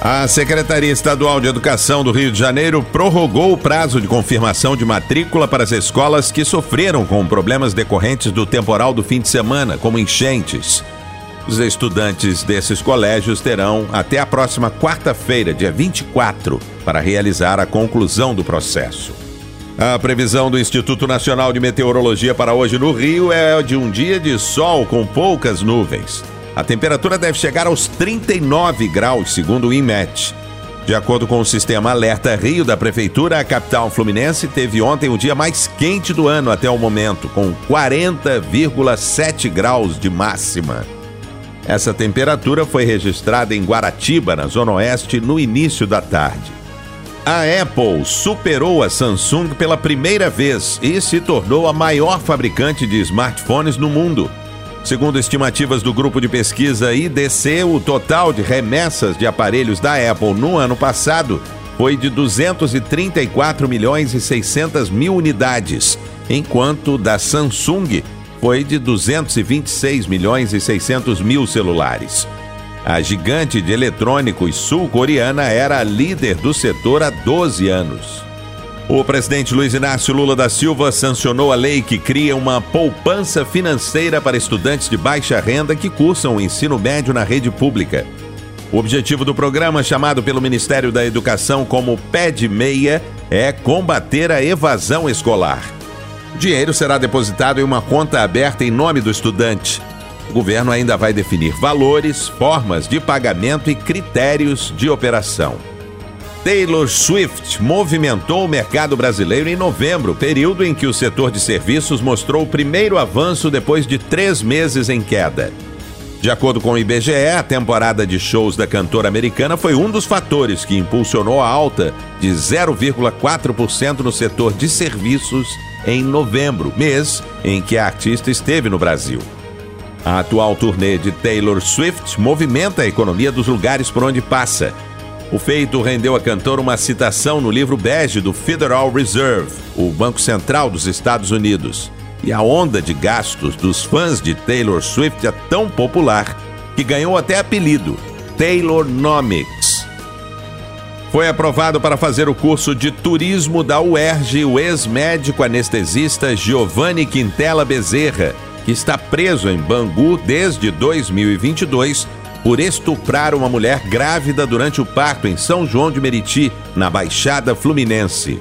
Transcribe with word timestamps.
A 0.00 0.28
Secretaria 0.28 0.92
Estadual 0.92 1.40
de 1.40 1.48
Educação 1.48 2.04
do 2.04 2.12
Rio 2.12 2.30
de 2.30 2.38
Janeiro 2.38 2.84
prorrogou 2.84 3.52
o 3.52 3.58
prazo 3.58 4.00
de 4.00 4.06
confirmação 4.06 4.76
de 4.76 4.84
matrícula 4.84 5.48
para 5.48 5.64
as 5.64 5.72
escolas 5.72 6.30
que 6.30 6.44
sofreram 6.44 7.04
com 7.04 7.26
problemas 7.26 7.74
decorrentes 7.74 8.30
do 8.30 8.46
temporal 8.46 8.94
do 8.94 9.02
fim 9.02 9.20
de 9.20 9.28
semana, 9.28 9.76
como 9.76 9.98
enchentes. 9.98 10.84
Os 11.48 11.58
estudantes 11.58 12.44
desses 12.44 12.80
colégios 12.80 13.40
terão 13.40 13.86
até 13.92 14.20
a 14.20 14.26
próxima 14.26 14.70
quarta-feira, 14.70 15.52
dia 15.52 15.72
24, 15.72 16.60
para 16.84 17.00
realizar 17.00 17.58
a 17.58 17.66
conclusão 17.66 18.36
do 18.36 18.44
processo. 18.44 19.12
A 19.76 19.98
previsão 19.98 20.48
do 20.48 20.60
Instituto 20.60 21.08
Nacional 21.08 21.52
de 21.52 21.58
Meteorologia 21.58 22.34
para 22.36 22.54
hoje 22.54 22.78
no 22.78 22.92
Rio 22.92 23.32
é 23.32 23.60
de 23.64 23.74
um 23.74 23.90
dia 23.90 24.20
de 24.20 24.38
sol 24.38 24.86
com 24.86 25.04
poucas 25.04 25.60
nuvens. 25.60 26.22
A 26.58 26.64
temperatura 26.64 27.16
deve 27.16 27.38
chegar 27.38 27.68
aos 27.68 27.86
39 27.86 28.88
graus, 28.88 29.32
segundo 29.32 29.68
o 29.68 29.72
INMET. 29.72 30.34
De 30.84 30.92
acordo 30.92 31.24
com 31.24 31.38
o 31.38 31.44
sistema 31.44 31.92
Alerta 31.92 32.34
Rio 32.34 32.64
da 32.64 32.76
Prefeitura, 32.76 33.38
a 33.38 33.44
capital 33.44 33.88
fluminense 33.90 34.48
teve 34.48 34.82
ontem 34.82 35.08
o 35.08 35.16
dia 35.16 35.36
mais 35.36 35.70
quente 35.78 36.12
do 36.12 36.26
ano 36.26 36.50
até 36.50 36.68
o 36.68 36.76
momento, 36.76 37.28
com 37.28 37.54
40,7 37.68 39.48
graus 39.48 40.00
de 40.00 40.10
máxima. 40.10 40.84
Essa 41.64 41.94
temperatura 41.94 42.66
foi 42.66 42.84
registrada 42.84 43.54
em 43.54 43.64
Guaratiba, 43.64 44.34
na 44.34 44.48
Zona 44.48 44.72
Oeste, 44.72 45.20
no 45.20 45.38
início 45.38 45.86
da 45.86 46.02
tarde. 46.02 46.50
A 47.24 47.42
Apple 47.62 48.04
superou 48.04 48.82
a 48.82 48.90
Samsung 48.90 49.50
pela 49.50 49.76
primeira 49.76 50.28
vez 50.28 50.80
e 50.82 51.00
se 51.00 51.20
tornou 51.20 51.68
a 51.68 51.72
maior 51.72 52.18
fabricante 52.18 52.84
de 52.84 53.00
smartphones 53.00 53.76
no 53.76 53.88
mundo. 53.88 54.28
Segundo 54.88 55.18
estimativas 55.18 55.82
do 55.82 55.92
grupo 55.92 56.18
de 56.18 56.30
pesquisa 56.30 56.94
IDC, 56.94 57.62
o 57.62 57.78
total 57.78 58.32
de 58.32 58.40
remessas 58.40 59.18
de 59.18 59.26
aparelhos 59.26 59.78
da 59.78 59.96
Apple 60.10 60.32
no 60.32 60.56
ano 60.56 60.74
passado 60.74 61.42
foi 61.76 61.94
de 61.94 62.08
234 62.08 63.68
milhões 63.68 64.14
e 64.14 64.20
600 64.20 64.88
mil 64.88 65.14
unidades, 65.14 65.98
enquanto 66.30 66.96
da 66.96 67.18
Samsung 67.18 68.02
foi 68.40 68.64
de 68.64 68.78
226 68.78 70.06
milhões 70.06 70.54
e 70.54 70.60
600 70.60 71.20
mil 71.20 71.46
celulares. 71.46 72.26
A 72.82 72.98
gigante 73.02 73.60
de 73.60 73.70
eletrônicos 73.70 74.56
sul-coreana 74.56 75.42
era 75.42 75.80
a 75.80 75.84
líder 75.84 76.36
do 76.36 76.54
setor 76.54 77.02
há 77.02 77.10
12 77.10 77.68
anos. 77.68 78.27
O 78.88 79.04
presidente 79.04 79.52
Luiz 79.52 79.74
Inácio 79.74 80.14
Lula 80.14 80.34
da 80.34 80.48
Silva 80.48 80.90
sancionou 80.90 81.52
a 81.52 81.54
lei 81.54 81.82
que 81.82 81.98
cria 81.98 82.34
uma 82.34 82.58
poupança 82.58 83.44
financeira 83.44 84.18
para 84.18 84.34
estudantes 84.34 84.88
de 84.88 84.96
baixa 84.96 85.38
renda 85.40 85.76
que 85.76 85.90
cursam 85.90 86.36
o 86.36 86.40
ensino 86.40 86.78
médio 86.78 87.12
na 87.12 87.22
rede 87.22 87.50
pública. 87.50 88.06
O 88.72 88.78
objetivo 88.78 89.26
do 89.26 89.34
programa, 89.34 89.82
chamado 89.82 90.22
pelo 90.22 90.40
Ministério 90.40 90.90
da 90.90 91.04
Educação 91.04 91.66
como 91.66 91.98
PED 92.10 92.48
Meia, 92.48 93.02
é 93.30 93.52
combater 93.52 94.32
a 94.32 94.42
evasão 94.42 95.06
escolar. 95.06 95.62
O 96.34 96.38
dinheiro 96.38 96.72
será 96.72 96.96
depositado 96.96 97.60
em 97.60 97.64
uma 97.64 97.82
conta 97.82 98.22
aberta 98.22 98.64
em 98.64 98.70
nome 98.70 99.02
do 99.02 99.10
estudante. 99.10 99.82
O 100.30 100.32
governo 100.32 100.72
ainda 100.72 100.96
vai 100.96 101.12
definir 101.12 101.52
valores, 101.60 102.26
formas 102.26 102.88
de 102.88 102.98
pagamento 103.00 103.70
e 103.70 103.74
critérios 103.74 104.72
de 104.74 104.88
operação. 104.88 105.67
Taylor 106.44 106.88
Swift 106.88 107.62
movimentou 107.62 108.44
o 108.44 108.48
mercado 108.48 108.96
brasileiro 108.96 109.48
em 109.48 109.56
novembro, 109.56 110.14
período 110.14 110.64
em 110.64 110.74
que 110.74 110.86
o 110.86 110.94
setor 110.94 111.30
de 111.30 111.40
serviços 111.40 112.00
mostrou 112.00 112.42
o 112.42 112.46
primeiro 112.46 112.96
avanço 112.96 113.50
depois 113.50 113.86
de 113.86 113.98
três 113.98 114.42
meses 114.42 114.88
em 114.88 115.00
queda. 115.00 115.52
De 116.20 116.30
acordo 116.30 116.60
com 116.60 116.72
o 116.72 116.78
IBGE, 116.78 117.28
a 117.36 117.42
temporada 117.42 118.06
de 118.06 118.18
shows 118.18 118.56
da 118.56 118.66
cantora 118.66 119.08
americana 119.08 119.56
foi 119.56 119.74
um 119.74 119.90
dos 119.90 120.04
fatores 120.04 120.64
que 120.64 120.76
impulsionou 120.76 121.40
a 121.40 121.48
alta 121.48 121.94
de 122.20 122.28
0,4% 122.28 124.00
no 124.00 124.10
setor 124.10 124.52
de 124.52 124.68
serviços 124.68 125.48
em 125.86 126.02
novembro, 126.02 126.72
mês 126.76 127.22
em 127.44 127.62
que 127.62 127.78
a 127.78 127.86
artista 127.86 128.30
esteve 128.30 128.68
no 128.68 128.78
Brasil. 128.78 129.20
A 130.04 130.20
atual 130.20 130.56
turnê 130.56 130.98
de 130.98 131.12
Taylor 131.12 131.60
Swift 131.60 132.20
movimenta 132.20 132.82
a 132.82 132.86
economia 132.86 133.30
dos 133.30 133.46
lugares 133.46 133.90
por 133.90 134.02
onde 134.02 134.20
passa 134.20 134.72
o 135.30 135.38
feito 135.38 135.82
rendeu 135.82 136.16
à 136.16 136.20
cantora 136.20 136.60
uma 136.60 136.76
citação 136.76 137.40
no 137.40 137.50
livro 137.50 137.76
bege 137.76 138.20
do 138.20 138.32
Federal 138.32 138.90
Reserve, 138.90 139.52
o 139.76 139.90
Banco 139.90 140.20
Central 140.20 140.70
dos 140.70 140.86
Estados 140.86 141.30
Unidos. 141.30 141.90
E 142.24 142.32
a 142.32 142.40
onda 142.40 142.80
de 142.80 142.94
gastos 142.94 143.54
dos 143.54 143.84
fãs 143.84 144.20
de 144.22 144.34
Taylor 144.34 144.82
Swift 144.82 145.26
é 145.26 145.32
tão 145.50 145.68
popular 145.68 146.36
que 146.74 146.82
ganhou 146.82 147.16
até 147.16 147.38
apelido 147.38 147.96
Taylornomics. 148.38 149.86
Foi 151.12 151.28
aprovado 151.28 151.80
para 151.80 151.96
fazer 151.96 152.28
o 152.28 152.34
curso 152.34 152.74
de 152.74 152.90
turismo 152.90 153.62
da 153.62 153.80
UERJ 153.80 154.44
o 154.44 154.58
ex-médico 154.58 155.42
anestesista 155.42 156.34
Giovanni 156.36 157.04
Quintela 157.04 157.64
Bezerra, 157.64 158.34
que 158.64 158.72
está 158.72 158.96
preso 158.96 159.48
em 159.48 159.58
Bangu 159.58 160.18
desde 160.18 160.70
2022 160.70 162.06
por 162.42 162.60
estuprar 162.60 163.34
uma 163.34 163.48
mulher 163.48 163.80
grávida 163.88 164.46
durante 164.46 164.80
o 164.80 164.86
parto 164.86 165.26
em 165.26 165.36
São 165.36 165.66
João 165.66 165.90
de 165.90 166.00
Meriti, 166.00 166.52
na 166.76 166.88
Baixada 166.88 167.54
Fluminense. 167.54 168.40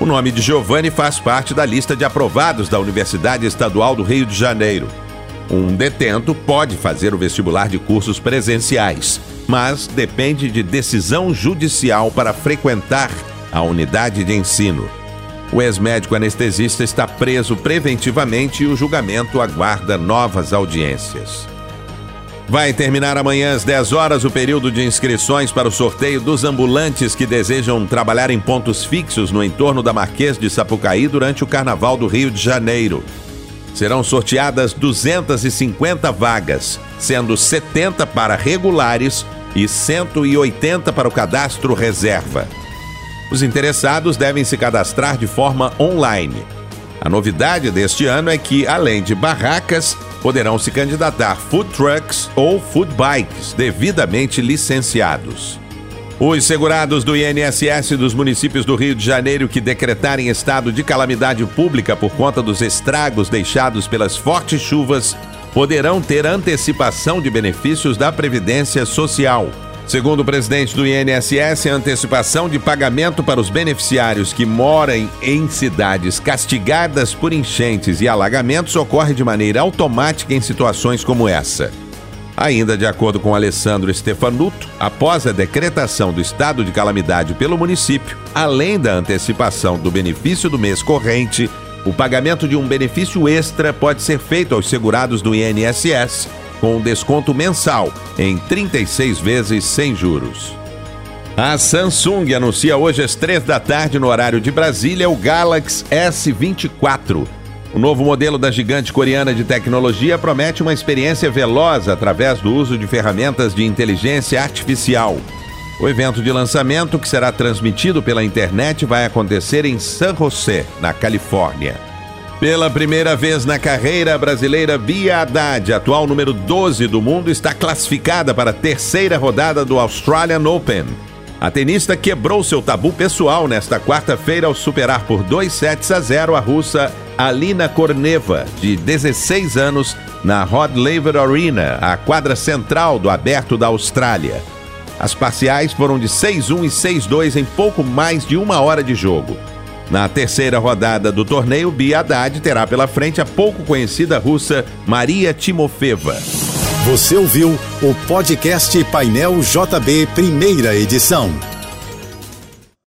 O 0.00 0.06
nome 0.06 0.32
de 0.32 0.42
Giovanni 0.42 0.90
faz 0.90 1.20
parte 1.20 1.54
da 1.54 1.64
lista 1.64 1.94
de 1.94 2.04
aprovados 2.04 2.68
da 2.68 2.78
Universidade 2.80 3.46
Estadual 3.46 3.94
do 3.94 4.02
Rio 4.02 4.26
de 4.26 4.34
Janeiro. 4.34 4.88
Um 5.50 5.76
detento 5.76 6.34
pode 6.34 6.76
fazer 6.76 7.14
o 7.14 7.18
vestibular 7.18 7.68
de 7.68 7.78
cursos 7.78 8.18
presenciais, 8.18 9.20
mas 9.46 9.86
depende 9.86 10.50
de 10.50 10.62
decisão 10.62 11.32
judicial 11.32 12.10
para 12.10 12.32
frequentar 12.32 13.10
a 13.52 13.62
unidade 13.62 14.24
de 14.24 14.34
ensino. 14.34 14.88
O 15.52 15.60
ex-médico 15.60 16.14
anestesista 16.14 16.82
está 16.82 17.06
preso 17.06 17.54
preventivamente 17.54 18.64
e 18.64 18.66
o 18.66 18.74
julgamento 18.74 19.40
aguarda 19.40 19.98
novas 19.98 20.52
audiências. 20.54 21.51
Vai 22.52 22.70
terminar 22.74 23.16
amanhã 23.16 23.54
às 23.54 23.64
10 23.64 23.94
horas 23.94 24.24
o 24.24 24.30
período 24.30 24.70
de 24.70 24.84
inscrições 24.84 25.50
para 25.50 25.66
o 25.66 25.72
sorteio 25.72 26.20
dos 26.20 26.44
ambulantes 26.44 27.14
que 27.14 27.24
desejam 27.24 27.86
trabalhar 27.86 28.28
em 28.28 28.38
pontos 28.38 28.84
fixos 28.84 29.30
no 29.30 29.42
entorno 29.42 29.82
da 29.82 29.90
Marquês 29.90 30.36
de 30.36 30.50
Sapucaí 30.50 31.08
durante 31.08 31.42
o 31.42 31.46
Carnaval 31.46 31.96
do 31.96 32.06
Rio 32.06 32.30
de 32.30 32.38
Janeiro. 32.38 33.02
Serão 33.74 34.04
sorteadas 34.04 34.74
250 34.74 36.12
vagas, 36.12 36.78
sendo 36.98 37.38
70 37.38 38.06
para 38.08 38.36
regulares 38.36 39.24
e 39.56 39.66
180 39.66 40.92
para 40.92 41.08
o 41.08 41.10
cadastro 41.10 41.72
reserva. 41.72 42.46
Os 43.30 43.42
interessados 43.42 44.18
devem 44.18 44.44
se 44.44 44.58
cadastrar 44.58 45.16
de 45.16 45.26
forma 45.26 45.72
online. 45.80 46.44
A 47.00 47.08
novidade 47.08 47.70
deste 47.70 48.04
ano 48.04 48.28
é 48.28 48.36
que, 48.36 48.66
além 48.66 49.02
de 49.02 49.14
barracas, 49.14 49.96
poderão 50.22 50.58
se 50.58 50.70
candidatar 50.70 51.36
food 51.36 51.68
trucks 51.70 52.30
ou 52.36 52.60
food 52.60 52.94
bikes 52.94 53.52
devidamente 53.52 54.40
licenciados. 54.40 55.60
Os 56.20 56.44
segurados 56.44 57.02
do 57.02 57.16
INSS 57.16 57.96
dos 57.98 58.14
municípios 58.14 58.64
do 58.64 58.76
Rio 58.76 58.94
de 58.94 59.04
Janeiro 59.04 59.48
que 59.48 59.60
decretarem 59.60 60.28
estado 60.28 60.72
de 60.72 60.84
calamidade 60.84 61.44
pública 61.44 61.96
por 61.96 62.12
conta 62.12 62.40
dos 62.40 62.62
estragos 62.62 63.28
deixados 63.28 63.88
pelas 63.88 64.16
fortes 64.16 64.60
chuvas 64.60 65.16
poderão 65.52 66.00
ter 66.00 66.24
antecipação 66.24 67.20
de 67.20 67.28
benefícios 67.28 67.96
da 67.96 68.12
Previdência 68.12 68.86
Social. 68.86 69.50
Segundo 69.86 70.20
o 70.20 70.24
presidente 70.24 70.74
do 70.74 70.86
INSS, 70.86 71.66
a 71.66 71.74
antecipação 71.74 72.48
de 72.48 72.58
pagamento 72.58 73.22
para 73.22 73.40
os 73.40 73.50
beneficiários 73.50 74.32
que 74.32 74.46
moram 74.46 75.08
em 75.20 75.48
cidades 75.48 76.18
castigadas 76.18 77.12
por 77.12 77.32
enchentes 77.32 78.00
e 78.00 78.08
alagamentos 78.08 78.74
ocorre 78.76 79.12
de 79.12 79.24
maneira 79.24 79.60
automática 79.60 80.32
em 80.32 80.40
situações 80.40 81.04
como 81.04 81.28
essa. 81.28 81.70
Ainda 82.34 82.78
de 82.78 82.86
acordo 82.86 83.20
com 83.20 83.34
Alessandro 83.34 83.92
Stefanuto, 83.92 84.66
após 84.80 85.26
a 85.26 85.32
decretação 85.32 86.12
do 86.12 86.20
estado 86.20 86.64
de 86.64 86.72
calamidade 86.72 87.34
pelo 87.34 87.58
município, 87.58 88.16
além 88.34 88.80
da 88.80 88.94
antecipação 88.94 89.78
do 89.78 89.90
benefício 89.90 90.48
do 90.48 90.58
mês 90.58 90.82
corrente, 90.82 91.50
o 91.84 91.92
pagamento 91.92 92.48
de 92.48 92.56
um 92.56 92.66
benefício 92.66 93.28
extra 93.28 93.72
pode 93.72 94.00
ser 94.00 94.18
feito 94.18 94.54
aos 94.54 94.68
segurados 94.68 95.20
do 95.20 95.34
INSS 95.34 96.41
com 96.62 96.80
desconto 96.80 97.34
mensal 97.34 97.92
em 98.16 98.38
36 98.38 99.18
vezes 99.18 99.64
sem 99.64 99.96
juros. 99.96 100.54
A 101.36 101.58
Samsung 101.58 102.32
anuncia 102.32 102.76
hoje 102.76 103.02
às 103.02 103.16
três 103.16 103.42
da 103.42 103.58
tarde 103.58 103.98
no 103.98 104.06
horário 104.06 104.40
de 104.40 104.52
Brasília 104.52 105.10
o 105.10 105.16
Galaxy 105.16 105.84
S24. 105.86 107.26
O 107.74 107.78
novo 107.80 108.04
modelo 108.04 108.38
da 108.38 108.48
gigante 108.52 108.92
coreana 108.92 109.34
de 109.34 109.42
tecnologia 109.42 110.16
promete 110.16 110.62
uma 110.62 110.72
experiência 110.72 111.28
veloz 111.32 111.88
através 111.88 112.38
do 112.38 112.54
uso 112.54 112.78
de 112.78 112.86
ferramentas 112.86 113.52
de 113.56 113.64
inteligência 113.64 114.40
artificial. 114.40 115.16
O 115.80 115.88
evento 115.88 116.22
de 116.22 116.30
lançamento, 116.30 116.96
que 116.96 117.08
será 117.08 117.32
transmitido 117.32 118.00
pela 118.00 118.22
internet, 118.22 118.86
vai 118.86 119.04
acontecer 119.04 119.64
em 119.64 119.80
San 119.80 120.14
José, 120.14 120.64
na 120.80 120.92
Califórnia. 120.92 121.91
Pela 122.42 122.68
primeira 122.68 123.14
vez 123.14 123.44
na 123.44 123.56
carreira 123.56 124.18
brasileira, 124.18 124.76
Bia 124.76 125.20
Haddad, 125.20 125.72
atual 125.72 126.08
número 126.08 126.32
12 126.32 126.88
do 126.88 127.00
mundo, 127.00 127.30
está 127.30 127.54
classificada 127.54 128.34
para 128.34 128.50
a 128.50 128.52
terceira 128.52 129.16
rodada 129.16 129.64
do 129.64 129.78
Australian 129.78 130.42
Open. 130.50 130.84
A 131.40 131.52
tenista 131.52 131.96
quebrou 131.96 132.42
seu 132.42 132.60
tabu 132.60 132.92
pessoal 132.92 133.46
nesta 133.46 133.78
quarta-feira 133.78 134.48
ao 134.48 134.56
superar 134.56 135.06
por 135.06 135.22
2 135.22 135.52
sets 135.52 135.92
a 135.92 136.00
0 136.00 136.34
a 136.34 136.40
russa 136.40 136.92
Alina 137.16 137.68
Korneva, 137.68 138.44
de 138.60 138.76
16 138.76 139.56
anos, 139.56 139.96
na 140.24 140.42
Rod 140.42 140.74
Laver 140.74 141.16
Arena, 141.16 141.78
a 141.80 141.96
quadra 141.96 142.34
central 142.34 142.98
do 142.98 143.08
Aberto 143.08 143.56
da 143.56 143.68
Austrália. 143.68 144.42
As 144.98 145.14
parciais 145.14 145.72
foram 145.72 145.96
de 145.96 146.08
6-1 146.08 146.64
e 146.64 146.68
6-2 146.68 147.36
em 147.36 147.44
pouco 147.44 147.84
mais 147.84 148.26
de 148.26 148.36
uma 148.36 148.60
hora 148.60 148.82
de 148.82 148.96
jogo. 148.96 149.36
Na 149.92 150.08
terceira 150.08 150.58
rodada 150.58 151.12
do 151.12 151.22
torneio, 151.22 151.70
Bia 151.70 152.00
Haddad 152.00 152.40
terá 152.40 152.66
pela 152.66 152.86
frente 152.86 153.20
a 153.20 153.26
pouco 153.26 153.62
conhecida 153.62 154.18
russa 154.18 154.64
Maria 154.86 155.34
Timofeva. 155.34 156.14
Você 156.86 157.14
ouviu 157.14 157.50
o 157.82 157.94
podcast 158.08 158.82
Painel 158.84 159.38
JB, 159.40 160.08
primeira 160.14 160.74
edição. 160.74 161.30